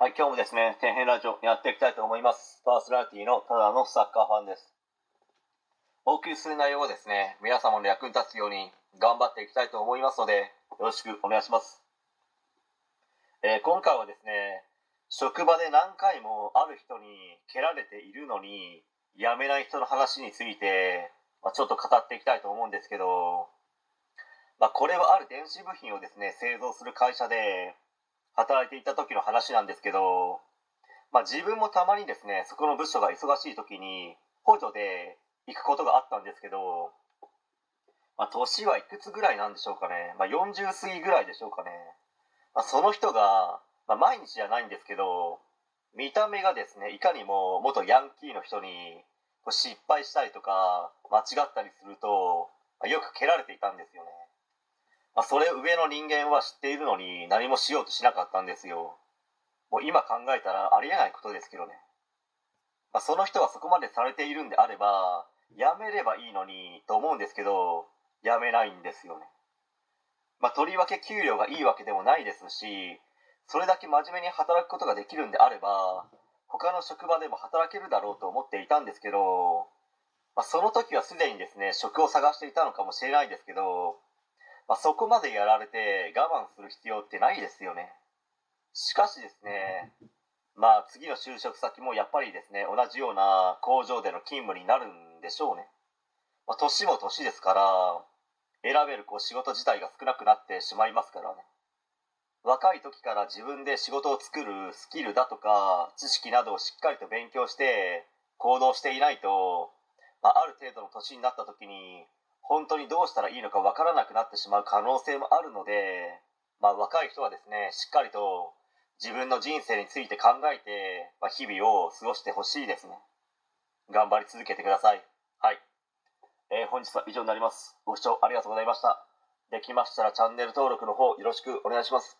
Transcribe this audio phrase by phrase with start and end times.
[0.00, 2.62] はい、今日もですね、天変ラジオやっていきたいと思います。
[2.62, 4.70] パーソナリティのただのサッカーファンです。
[6.06, 8.70] お送りする内容はですね、皆様の役に立つように
[9.02, 11.82] 頑張っていきたいと思いますので、よろしくお願いします。
[13.42, 14.62] えー今回はですね、
[15.10, 18.86] 職場で何回もある人に蹴られているのに、
[19.18, 21.10] 辞めない人の話について、
[21.42, 23.50] まあ、ちょっと語っていきたいと思うんですけど、
[24.62, 27.74] まあ、これはある電子部品をですね、製造する会社で、
[28.38, 30.38] 働いていた時の話なんですけど、
[31.10, 34.14] まあ、自分もたまにですねそこの部署が忙しい時に
[34.46, 35.18] 補助で
[35.50, 36.94] 行くことがあったんですけど、
[38.14, 41.70] まあ、年はいくつぐらいなんでしょうかね、まあ、40過ぎぐらいでしょうかね、
[42.54, 43.58] まあ、その人が、
[43.90, 45.42] まあ、毎日じゃないんですけど
[45.98, 49.02] 見た目がですねいかにも元ヤンキーの人に
[49.50, 54.17] 失敗したりとか間違ったりすると、まあよく蹴られていたんですよね。
[55.18, 59.02] まあ、それ上の人間は知っているのに何もしようとしなかったんですよ。
[59.68, 61.74] もう今考えたらありえないことですけどね、
[62.94, 65.26] まあ、その人はそこまでされているんであれば
[65.58, 67.90] やめればいいのにと思うんですけど
[68.22, 69.26] やめないんですよね。
[70.38, 73.02] まあとりわけ給料がいいわけでもないですし
[73.48, 76.06] それだけ真面目に働くことができるんであれば
[76.46, 79.66] 他の職場でも働けるだろうと思っていたんですけど、
[80.38, 83.98] まあ、その時はすでにですね職を探していたのかもしれないですけど
[84.68, 87.90] まあ、そこまでやられて我慢する必要ってないですよね。
[88.74, 89.92] しかしですね
[90.54, 95.66] まあ次の就職先もやっぱりですね同じような工場での勤務になるんでしょうね、
[96.46, 98.04] まあ、年も年ですから
[98.62, 101.42] 選べるこう仕事自体が少なくなってしまいますからね。
[102.44, 109.70] 若い時から自分で仕事を作るスキルだとか知識などをしっかりと勉強して行動していないと、
[110.22, 112.06] まあ、ある程度の年になった時に
[112.42, 116.20] 本当にどうしたらいいのか分からなくなってしまう可能性もあるので、
[116.60, 118.52] まあ、若い人はですねしっかりと
[119.02, 122.98] 自分の人生について考えて、まあ、日々を過ごしてほしいですね。
[123.90, 125.02] 頑張り続けてください。
[125.38, 125.58] はい、
[126.50, 127.76] えー本日は以上になります。
[127.84, 129.06] ご視聴ありがとうございました。
[129.50, 132.18] できましたらチャンネル登録の方よろしくお願いします。